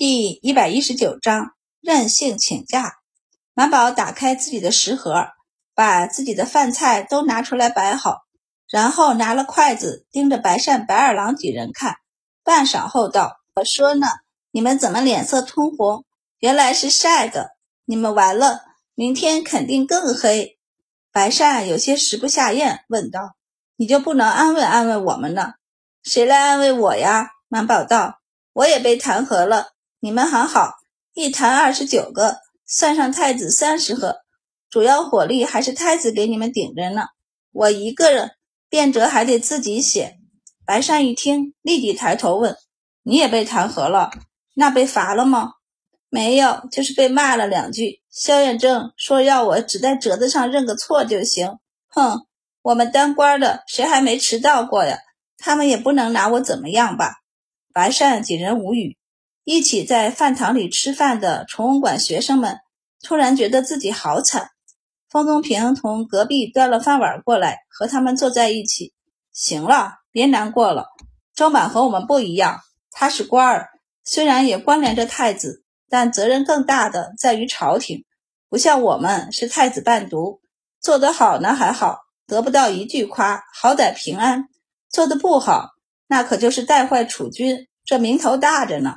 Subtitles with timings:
[0.00, 1.50] 第一百一十九章
[1.82, 3.00] 任性请假。
[3.52, 5.26] 满宝打开自己的食盒，
[5.74, 8.22] 把自己的饭菜都拿出来摆好，
[8.66, 11.96] 然后拿了筷子盯着白善、白二郎几人看，
[12.42, 14.06] 半晌后道：“我说呢，
[14.52, 16.06] 你们怎么脸色通红？
[16.38, 17.50] 原来是晒的，
[17.84, 18.62] 你们完了，
[18.94, 20.58] 明天肯定更黑。”
[21.12, 23.36] 白善有些食不下咽，问道
[23.76, 25.52] ：“你就不能安慰安慰我们呢？
[26.02, 28.20] 谁来安慰我呀？”满宝道
[28.54, 29.72] ：“我也被弹劾了。”
[30.02, 30.76] 你们还好，
[31.12, 34.20] 一坛二十九个，算上太子三十个，
[34.70, 37.02] 主要火力还是太子给你们顶着呢。
[37.52, 38.30] 我一个人
[38.70, 40.16] 变折还得自己写。
[40.64, 42.56] 白善一听，立即抬头问
[43.04, 44.10] ：“你也被弹劾了？
[44.54, 45.52] 那被罚了吗
[46.08, 51.58] ？”“没有，就是被骂了两句。”萧远正说：“要我只在折子上认个错就行。”
[51.92, 52.26] 哼，
[52.62, 54.96] 我们当官的谁还没迟到过呀？
[55.36, 57.16] 他们也不能拿我怎么样吧？
[57.74, 58.96] 白善几人无语。
[59.44, 62.58] 一起在饭堂里吃饭的崇文馆学生们
[63.02, 64.50] 突然觉得自己好惨。
[65.08, 68.92] 方宗平从隔壁端了饭碗过来，和他们坐在一起。
[69.32, 70.86] 行了，别难过了。
[71.34, 72.60] 周满和我们不一样，
[72.90, 73.70] 他是官儿，
[74.04, 78.04] 虽然也关联着太子，但责任更大的在于朝廷，
[78.48, 80.40] 不像我们是太子伴读，
[80.80, 84.42] 做得好呢还好，得不到一句夸，好歹平安；
[84.90, 85.70] 做得不好，
[86.06, 88.96] 那可就是带坏储君，这名头大着呢。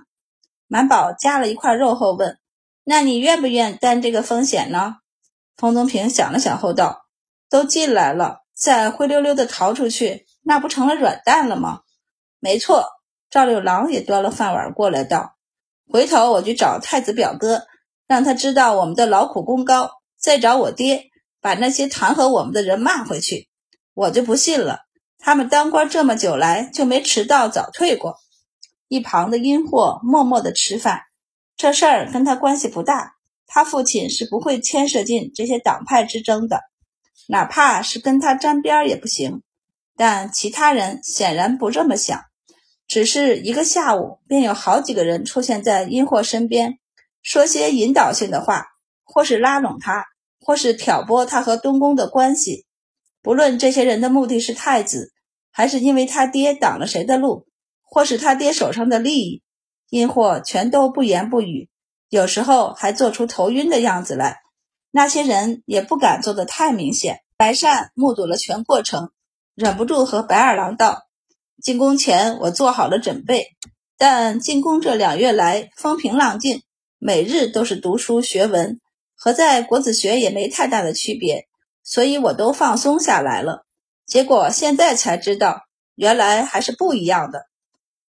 [0.68, 2.40] 满宝夹了一块肉后问
[2.84, 4.98] ：“那你愿不愿担这个风险呢？”
[5.58, 7.06] 冯宗平想了想后道
[7.50, 11.82] ：“都进来了，再灰溜溜的逃出去，那不成了软蛋了吗
[12.40, 12.86] ？”“没错。”
[13.30, 15.38] 赵六郎也端了饭碗过来道
[15.92, 17.64] ：“回头我去找太子表哥，
[18.08, 21.06] 让他知道我们的劳苦功高，再找我爹，
[21.42, 23.50] 把那些弹劾我们的人骂回去。
[23.96, 24.82] 我就不信了，
[25.18, 28.18] 他们当官这么久来就没迟到早退过。”
[28.94, 31.02] 一旁的阴货默默地吃饭，
[31.58, 33.16] 这事儿跟他关系不大，
[33.48, 36.62] 他父亲是不会牵涉进这些党派之争的，
[37.28, 39.42] 哪怕是跟他沾边也不行。
[39.98, 42.22] 但其他人显然不这么想，
[42.88, 46.78] 只是一个下午，便有好几个人出现在阴货身边，
[47.24, 48.68] 说些引导性的话，
[49.04, 50.06] 或是拉拢他，
[50.40, 52.68] 或是挑拨他和东宫的关系。
[53.24, 55.14] 不论这些人的目的是太子，
[55.50, 57.48] 还是因为他爹挡了谁的路。
[57.94, 59.44] 或是他爹手上的利益，
[59.92, 61.70] 因祸全都不言不语，
[62.10, 64.40] 有时候还做出头晕的样子来。
[64.90, 67.20] 那些人也不敢做得太明显。
[67.38, 69.12] 白善目睹了全过程，
[69.54, 71.04] 忍不住和白二郎道
[71.62, 73.50] ：“进宫前我做好了准备，
[73.96, 76.64] 但进宫这两月来风平浪静，
[76.98, 78.80] 每日都是读书学文，
[79.16, 81.46] 和在国子学也没太大的区别，
[81.84, 83.68] 所以我都放松下来了。
[84.08, 85.62] 结果现在才知道，
[85.94, 87.46] 原来还是不一样的。”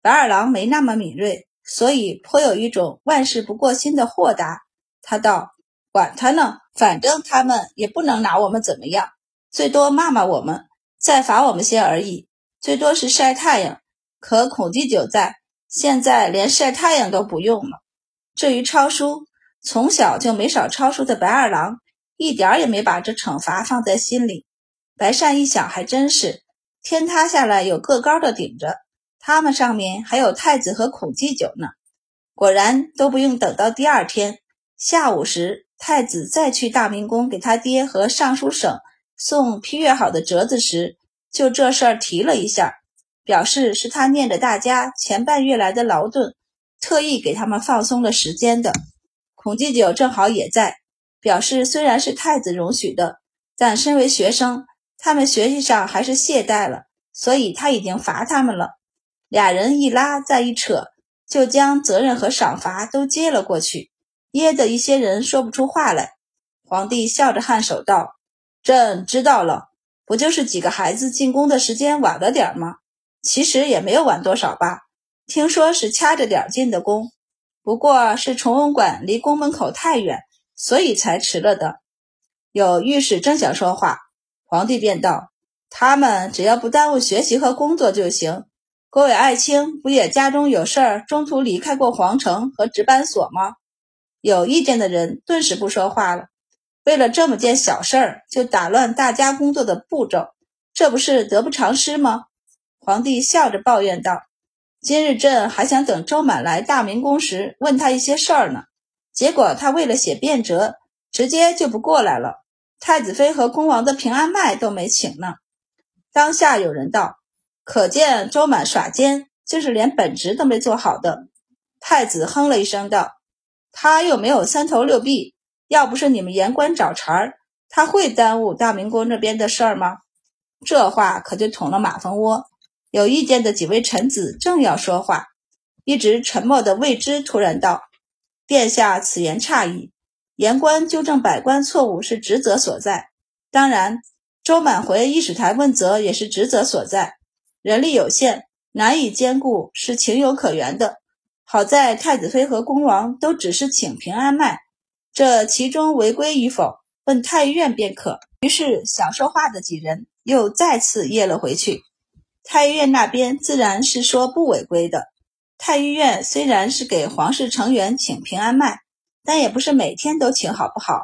[0.01, 4.61] 白二郎没那么敏锐，所以颇有一种万事不过心的豁达。
[5.01, 5.51] 他道
[5.91, 9.09] ：“管他呢，反正他们也不能拿我们怎么样，
[9.51, 10.67] 最多骂骂我们，
[10.99, 12.27] 再罚我们些而已，
[12.61, 13.81] 最多是晒太阳。
[14.19, 15.37] 可孔季九在，
[15.67, 17.79] 现在连晒太阳都不用了。
[18.35, 19.25] 至于抄书，
[19.61, 21.77] 从小就没少抄书的白二郎，
[22.15, 24.45] 一点也没把这惩罚放在心里。
[24.97, 26.43] 白善一想，还真是，
[26.81, 28.77] 天塌下来有个高的顶着。”
[29.29, 31.67] 他们上面还有太子和孔祭酒呢。
[32.33, 34.39] 果然都不用等到第二天
[34.75, 38.79] 下午时，太子再去大明宫给他爹和尚书省
[39.15, 40.97] 送批阅好的折子时，
[41.31, 42.77] 就这事儿提了一下，
[43.23, 46.33] 表示是他念着大家前半月来的劳顿，
[46.81, 48.73] 特意给他们放松了时间的。
[49.35, 50.77] 孔祭酒正好也在，
[51.21, 53.19] 表示虽然是太子容许的，
[53.55, 54.65] 但身为学生，
[54.97, 58.78] 他们学习上还是懈怠了，所以他已经罚他们了。
[59.29, 60.87] 俩人一拉再一扯，
[61.27, 63.91] 就将责任和赏罚都接了过去，
[64.31, 66.13] 噎得一些人说不出话来。
[66.65, 68.15] 皇帝笑着颔首道
[68.63, 69.69] ：“朕知道了，
[70.03, 72.77] 不就是几个孩子进宫的时间晚了点吗？
[73.21, 74.79] 其实也没有晚多少吧。
[75.27, 77.11] 听说是掐着点进的宫，
[77.61, 80.21] 不过是崇文馆离宫门口太远，
[80.55, 81.81] 所以才迟了的。”
[82.51, 83.99] 有御史正想说话，
[84.43, 85.29] 皇帝便道
[85.69, 88.45] ：“他们只要不耽误学习和工作就行。”
[88.91, 93.53] 郭伟爱卿不也家中有事儿，中途离开过皇城和值班所吗？
[94.19, 96.25] 有意见的人顿时不说话了。
[96.85, 100.29] 为了这么件小事儿，就打乱大家工作的步骤，
[100.73, 102.23] 这不是得不偿失吗？
[102.79, 104.23] 皇帝笑着抱怨道
[104.81, 108.63] ：“今日朕还想等周满来大明宫时问他一些事儿呢，
[109.13, 110.77] 结果他为了写便折，
[111.11, 112.43] 直接就不过来了。
[112.79, 115.35] 太子妃和恭王的平安脉都没请呢。”
[116.11, 117.18] 当下有人道。
[117.71, 121.27] 可见周满耍奸，就是连本职都没做好的。
[121.79, 123.19] 太子哼了一声道
[123.71, 125.35] ：“他又没有三头六臂，
[125.67, 127.35] 要不是你们言官找茬儿，
[127.69, 129.97] 他会耽误大明宫这边的事儿吗？”
[130.65, 132.45] 这话可就捅了马蜂窝。
[132.89, 135.27] 有意见的几位臣子正要说话，
[135.85, 137.83] 一直沉默的魏之突然道
[138.47, 139.91] ：“殿下此言差矣，
[140.35, 143.09] 言官纠正百官错误是职责所在，
[143.51, 143.99] 当然，
[144.43, 147.18] 周满回御史台问责也是职责所在。
[147.69, 150.95] 人力有限，难以兼顾，是情有可原的。
[151.43, 154.57] 好在太子妃和恭王都只是请平安脉，
[155.13, 160.07] 这其中违规与否，问太医院便可。”于是想说话的几人。
[160.23, 161.83] 又再次噎了回去。
[162.43, 165.05] 太医院那边自然是说不违规的。
[165.59, 168.79] 太医院虽然是给皇室成员请平安脉，
[169.23, 171.03] 但也不是每天都请，好不好？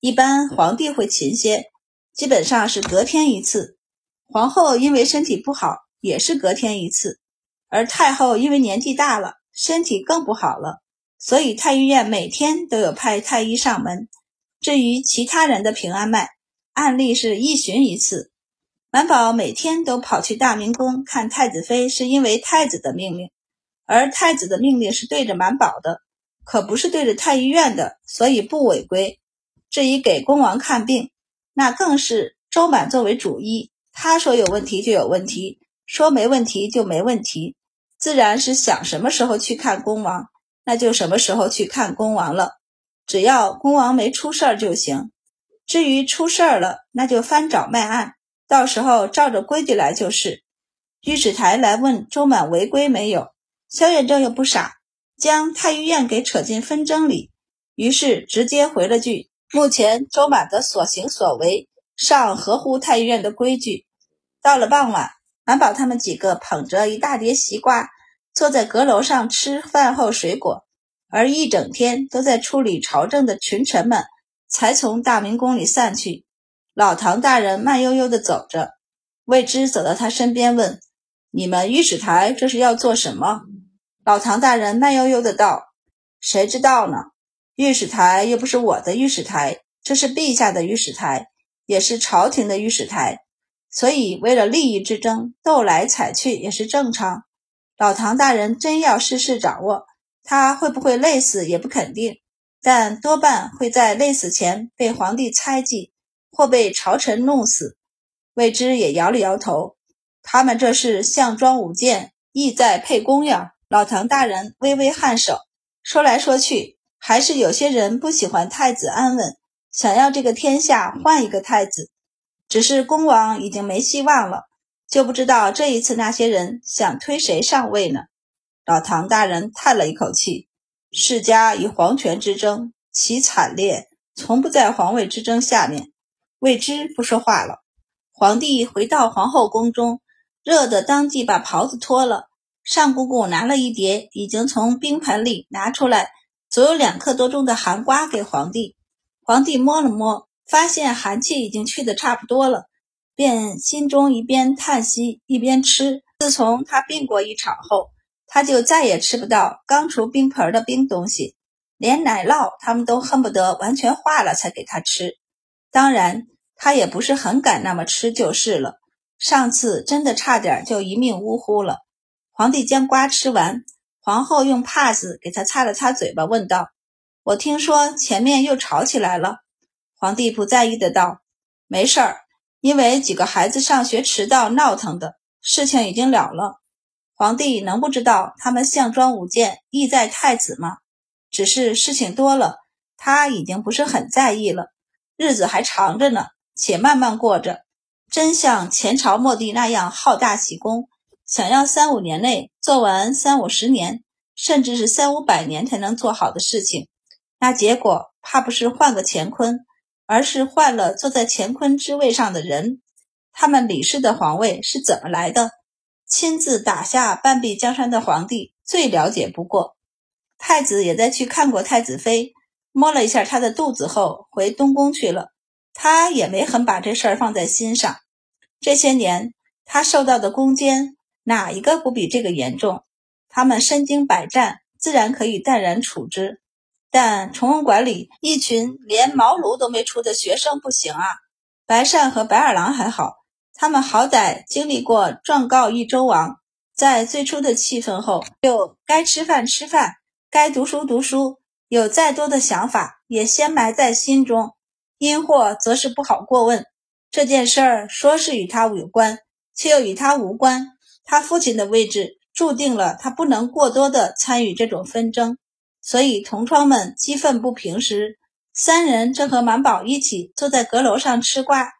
[0.00, 1.66] 一般皇帝会勤些，
[2.14, 3.76] 基本上是隔天一次。
[4.26, 7.20] 皇后因为身体不好，也是隔天一次。
[7.68, 10.82] 而太后因为年纪大了，身体更不好了，
[11.18, 14.08] 所以太医院每天都有派太医上门。
[14.60, 16.30] 至于其他人的平安脉，
[16.72, 18.32] 按例是一旬一次。
[18.90, 23.30] 满宝每天都跑去大明宫看太子妃，是因为太子的命令，
[23.84, 26.00] 而太子的命令是对着满宝的，
[26.42, 29.20] 可不是对着太医院的，所以不违规。
[29.68, 31.10] 至于给恭王看病，
[31.52, 37.56] 那更是周满作为主医，他说有问题就有问题，说没问题就没问题，
[37.96, 40.26] 自然是想什么时候去看恭王，
[40.62, 42.58] 那就什么时候去看恭王了，
[43.06, 45.10] 只要恭王没出事儿就行。
[45.66, 48.12] 至于出事儿了，那就翻找卖案。
[48.46, 50.44] 到时候照着规矩来就是。
[51.00, 53.28] 御史台来问周满违规没有，
[53.70, 54.74] 萧远正又不傻，
[55.16, 57.30] 将太医院给扯进纷争里，
[57.74, 63.86] 于是直接回了句：“目前周满的所行所为尚合乎太医院的规矩。”
[64.42, 65.12] 到了傍晚，
[65.48, 67.88] 满宝他们几个捧着一大碟西瓜，
[68.34, 70.66] 坐在阁楼上吃饭后水果，
[71.08, 74.04] 而一整天都在处理朝政的群臣们
[74.46, 76.26] 才从大明宫里散去。
[76.74, 78.72] 老唐大人慢悠悠地走着，
[79.24, 80.80] 魏之走到他身边问
[81.32, 83.40] ：“你们御史台这是要做什么？”
[84.04, 85.72] 老唐大人慢悠悠地道
[86.20, 86.96] ：“谁知道呢？
[87.54, 91.28] 御史台又不是我的御史台，这是陛下的御史台，
[91.64, 93.20] 也是朝廷的御史台，
[93.78, 97.22] 所以为了利益之争，斗来踩去也是正常。
[97.76, 99.86] 老唐大人真要事事掌握，
[100.24, 102.16] 他会不会累死也不肯定，
[102.60, 105.92] 但多半会在累死前被皇帝猜忌。”
[106.32, 107.76] 或被朝臣弄死，
[108.34, 109.76] 魏之也摇了摇头。
[110.22, 113.52] 他们这是项庄舞剑，意在沛公呀。
[113.68, 115.38] 老唐大人微微颔首，
[115.82, 119.36] 说来说去，还是有些人不喜欢太子安稳，
[119.72, 121.90] 想要这个天下换一个太子。
[122.48, 124.44] 只是恭王已经没希望了，
[124.88, 128.04] 就不知道这一次那些人想推谁上位呢？
[128.64, 130.48] 老唐大人叹了一口气：
[130.90, 135.92] 世家与皇权之争，其惨烈，从不在皇位之争下面。
[136.38, 137.62] 未知不说话了。
[138.12, 140.00] 皇帝回到皇后宫中，
[140.44, 142.28] 热得当即把袍子脱了。
[142.62, 146.10] 尚姑姑拿了一碟已经从冰盆里拿出来，
[146.50, 148.76] 足有两克多重的寒瓜给皇帝。
[149.22, 152.64] 皇帝摸了摸，发现寒气已经去得差不多了，
[153.14, 156.02] 便心中一边叹息一边吃。
[156.20, 157.90] 自从他病过一场后，
[158.26, 161.36] 他就再也吃不到刚出冰盆的冰东西，
[161.76, 165.12] 连奶酪他们都恨不得完全化了才给他吃。
[165.70, 166.26] 当然，
[166.56, 168.78] 他也不是很敢那么吃就是了。
[169.18, 171.78] 上次真的差点就一命呜呼了。
[172.32, 173.64] 皇帝将瓜吃完，
[174.00, 176.68] 皇后用帕子给他擦了擦嘴巴，问道
[177.22, 179.38] ：“我听说前面又吵起来了。”
[179.98, 181.22] 皇帝不在意的道
[181.66, 182.20] ：“没事儿，
[182.60, 186.60] 因为几个孩子上学迟到闹腾的事情已经了了。
[187.16, 190.76] 皇帝能不知道他们项庄舞剑，意在太子吗？
[191.30, 192.58] 只是事情多了，
[192.96, 194.68] 他已经不是很在意了。”
[195.18, 197.62] 日子还长着呢，且慢慢过着。
[198.08, 200.88] 真像前朝末帝那样好大喜功，
[201.26, 204.04] 想要三五年内做完三五十年，
[204.36, 206.88] 甚至是三五百年才能做好的事情，
[207.40, 209.66] 那结果怕不是换个乾坤，
[210.08, 212.80] 而是换了坐在乾坤之位上的人。
[213.30, 215.50] 他们李氏的皇位是怎么来的？
[216.06, 219.76] 亲自打下半壁江山的皇帝最了解不过。
[220.38, 222.32] 太子也在去看过太子妃。
[222.72, 225.28] 摸了一下他的肚子后，回东宫去了。
[225.74, 227.96] 他也没很把这事儿放在心上。
[228.60, 229.34] 这些年
[229.66, 232.84] 他受到的攻坚，哪一个不比这个严重？
[233.28, 236.40] 他们身经百战，自然可以淡然处之。
[236.90, 241.04] 但崇文馆里一群连茅庐都没出的学生不行啊！
[241.66, 243.12] 白善和白二郎还好，
[243.54, 246.36] 他们好歹经历过状告一周王，
[246.74, 249.94] 在最初的气愤后，就该吃饭吃饭。
[250.30, 254.50] 该读书读书，有再多的想法也先埋在心中。
[254.98, 256.64] 因祸则是不好过问。
[257.10, 259.18] 这件事儿说是与他有关，
[259.54, 260.68] 却又与他无关。
[261.04, 265.38] 他父亲的位置注定了他不能过多的参与这种纷争，
[265.88, 268.18] 所以同窗们激愤不平时，
[268.52, 271.70] 三人正和满宝一起坐在阁楼上吃瓜。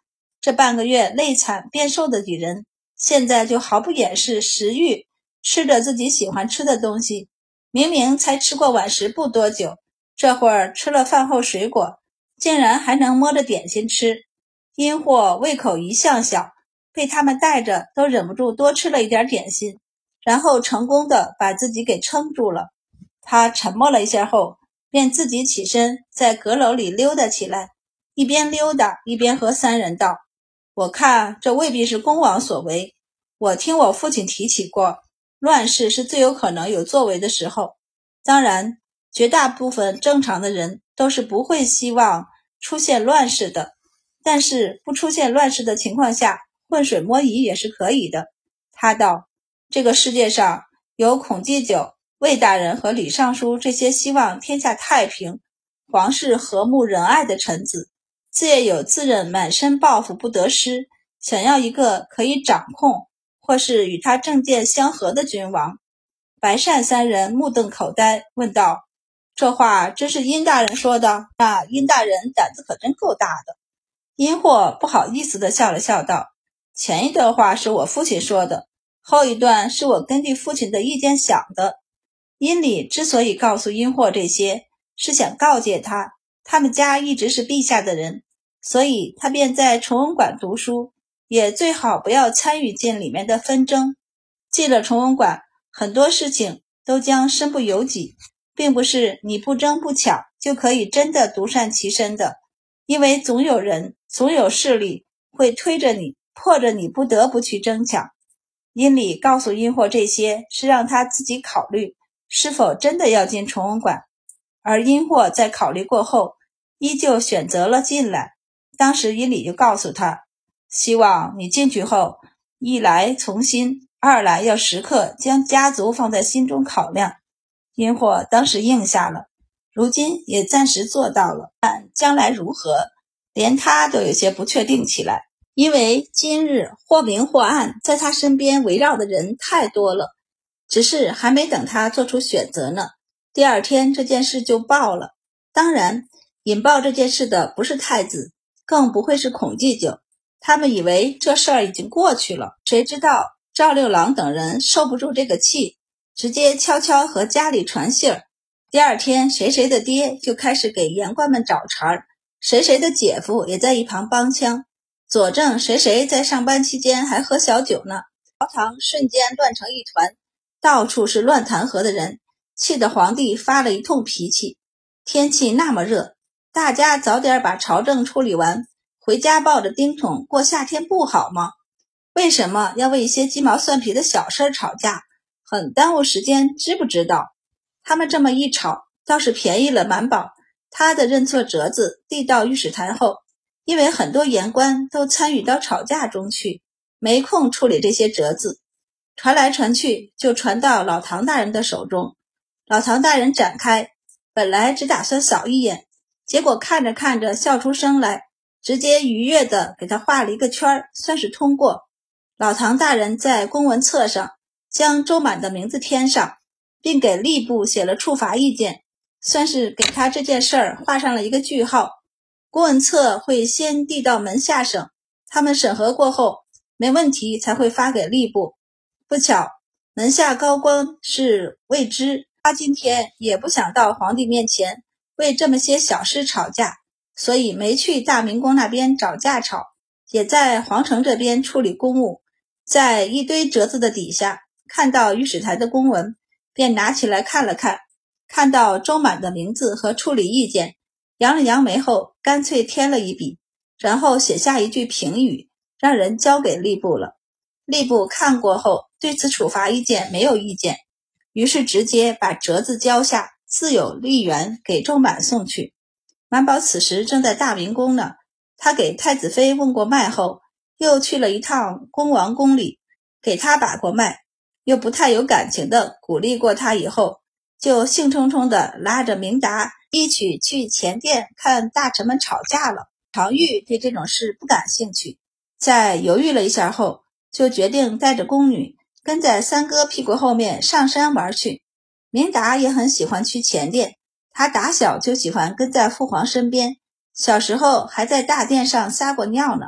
[0.41, 2.65] 这半个月累惨变瘦的几人，
[2.97, 5.05] 现在就毫不掩饰食欲，
[5.43, 7.29] 吃着自己喜欢吃的东西。
[7.71, 9.77] 明明才吃过晚食不多久，
[10.17, 11.99] 这会儿吃了饭后水果，
[12.39, 14.23] 竟然还能摸着点心吃。
[14.75, 16.53] 因祸胃口一向小，
[16.95, 19.79] 被他们带着都忍不住多吃了一点点心，
[20.25, 22.69] 然后成功的把自己给撑住了。
[23.31, 24.57] 他沉默了一下后，
[24.89, 27.73] 便自己起身在阁楼里溜达起来，
[28.15, 30.17] 一边溜达一边和三人道
[30.73, 32.95] ：“我看这未必是公王所为，
[33.37, 35.01] 我听我父亲提起过。”
[35.41, 37.77] 乱世是最有可能有作为的时候，
[38.25, 38.79] 当然，
[39.13, 43.73] 绝大部分正常的人都是不会希望出现乱世的。
[44.23, 48.29] 但是不出现乱世的情况下，浑水摸鱼也是可以的。
[48.73, 49.29] 他道
[49.69, 50.63] ：“这个世界上
[50.97, 55.39] 有孔祭酒、魏大人和李尚书这些希望天下太平、
[55.91, 57.91] 皇室和睦仁爱的臣子，
[58.31, 60.89] 自也有自认满身抱负不得失，
[61.21, 63.07] 想要一个可以掌控。”
[63.41, 65.79] 或是与他政见相合的君王，
[66.39, 68.85] 白善三人目瞪口呆，问道
[69.35, 71.29] ：“这话真是殷大人说的？
[71.39, 73.57] 那殷大人胆子可真够大的。”
[74.17, 76.27] 殷祸不好意思地笑了笑，道
[76.77, 78.69] ：“前一段话是我父亲说的，
[79.01, 81.79] 后一段是我根据父亲的意见想的。
[82.39, 84.67] 殷礼之所以告诉殷祸这些，
[84.97, 88.23] 是想告诫他，他们家一直是陛下的人，
[88.63, 90.93] 所以他便在崇文馆读书。”
[91.29, 93.97] 也最好不要参与进里面的纷争。
[94.51, 98.17] 进了崇文馆，很多事情都将身不由己，
[98.55, 102.37] 并不是你不争不抢就可以真的独善其身的，
[102.87, 108.09] 因为总有人、总有势力会推着你、迫着你不得不去争抢。
[108.73, 111.95] 殷礼告诉殷霍这些，是让他自己考虑
[112.29, 114.05] 是否真的要进崇文馆，
[114.63, 116.35] 而殷霍在考虑过后，
[116.79, 118.35] 依旧选择了进来。
[118.77, 120.25] 当时殷礼就告诉他。
[120.69, 122.19] 希望你进去后，
[122.59, 127.15] 一来从心，二来要时刻将家族放在心中考量。
[127.75, 129.29] 殷霍当时应下了，
[129.73, 131.53] 如今也暂时做到了。
[131.59, 132.89] 但将来如何，
[133.33, 135.23] 连他都有些不确定起来。
[135.55, 140.15] 因为今日或明或暗，在他身边围绕的人太多了，
[140.69, 142.91] 只是还没等他做出选择呢。
[143.33, 145.15] 第二天这件事就爆了。
[145.53, 146.05] 当然，
[146.43, 148.33] 引爆这件事的不是太子，
[148.67, 149.99] 更不会是孔继久。
[150.41, 155.77] 他们以为这事儿已经过去了，谁知道赵六郎等人受不住这个气，
[156.15, 158.23] 直接悄悄和家里传信儿。
[158.71, 162.05] 第二天，谁谁的爹就开始给言官们找茬儿，
[162.41, 164.65] 谁谁的姐夫也在一旁帮腔，
[165.09, 168.03] 佐证谁谁在上班期间还喝小酒呢。
[168.39, 170.15] 朝堂瞬间乱成一团，
[170.69, 172.21] 到处是乱弹劾的人，
[172.55, 174.59] 气得皇帝发了一通脾气。
[175.03, 176.15] 天气那么热，
[176.53, 178.65] 大家早点把朝政处理完。
[179.01, 181.53] 回家抱着丁桶过夏天不好吗？
[182.13, 185.05] 为什么要为一些鸡毛蒜皮的小事吵架？
[185.43, 187.29] 很耽误时间，知不知道？
[187.83, 190.33] 他们这么一吵，倒是便宜了满宝。
[190.69, 193.17] 他的认错折子递到御史台后，
[193.65, 196.61] 因为很多言官都参与到吵架中去，
[196.99, 198.61] 没空处理这些折子，
[199.19, 202.17] 传来传去就传到老唐大人的手中。
[202.67, 203.91] 老唐大人展开，
[204.33, 205.87] 本来只打算扫一眼，
[206.25, 208.23] 结果看着看着笑出声来。
[208.61, 211.89] 直接愉悦地给他画了一个圈儿，算是通过。
[212.37, 214.33] 老唐大人在公文册上
[214.69, 216.35] 将周满的名字添上，
[216.83, 218.83] 并给吏部写了处罚意见，
[219.21, 221.91] 算是给他这件事儿画上了一个句号。
[222.51, 224.91] 公文册会先递到门下省，
[225.29, 226.39] 他们审核过后
[226.77, 228.58] 没问题才会发给吏部。
[229.09, 229.49] 不巧，
[229.95, 234.85] 门下高官是未知，他今天也不想到皇帝面前
[235.17, 236.77] 为这么些小事吵架。
[237.17, 239.65] 所以没去大明宫那边找架吵，
[240.11, 242.21] 也在皇城这边处理公务。
[242.65, 246.15] 在一堆折子的底下，看到御史台的公文，
[246.53, 247.81] 便拿起来看了看。
[248.29, 250.77] 看到周满的名字和处理意见，
[251.17, 253.39] 扬了扬眉后，干脆添了一笔，
[253.79, 255.49] 然后写下一句评语，
[255.81, 257.18] 让人交给吏部了。
[257.69, 260.79] 吏部看过后，对此处罚意见没有意见，
[261.35, 265.75] 于是直接把折子交下，自有吏员给周满送去。
[266.31, 268.13] 满宝此时正在大明宫呢，
[268.57, 270.41] 他给太子妃问过脉后，
[270.79, 272.81] 又去了一趟恭王宫里，
[273.21, 274.21] 给他把过脉，
[274.65, 276.75] 又不太有感情的鼓励过他。
[276.75, 277.21] 以后
[277.61, 282.89] 就兴冲冲的拉着明达一起去前殿看大臣们吵架了。
[283.13, 285.19] 常玉对这种事不感兴趣，
[285.59, 291.63] 在犹豫了一下后，就决定带着宫女跟在三哥屁股后面上山玩去。
[292.11, 293.97] 明达也很喜欢去前殿，
[294.31, 296.77] 他打小就喜欢跟在父皇身边，
[297.15, 299.67] 小时候还在大殿上撒过尿呢。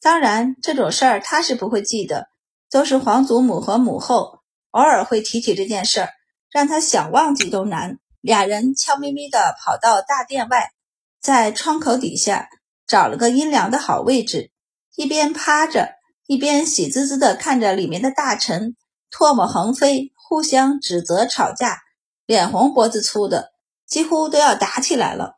[0.00, 2.28] 当然，这种事儿他是不会记得，
[2.70, 6.10] 都是皇祖母和母后偶尔会提起这件事儿，
[6.50, 7.98] 让他想忘记都难。
[8.20, 10.72] 俩人悄咪咪地跑到大殿外，
[11.20, 12.48] 在窗口底下
[12.86, 14.50] 找了个阴凉的好位置，
[14.94, 15.94] 一边趴着，
[16.28, 18.76] 一边喜滋滋地看着里面的大臣
[19.10, 21.78] 唾沫横飞，互相指责吵架，
[22.26, 23.52] 脸红脖子粗的，
[23.86, 25.37] 几乎都要打起来了。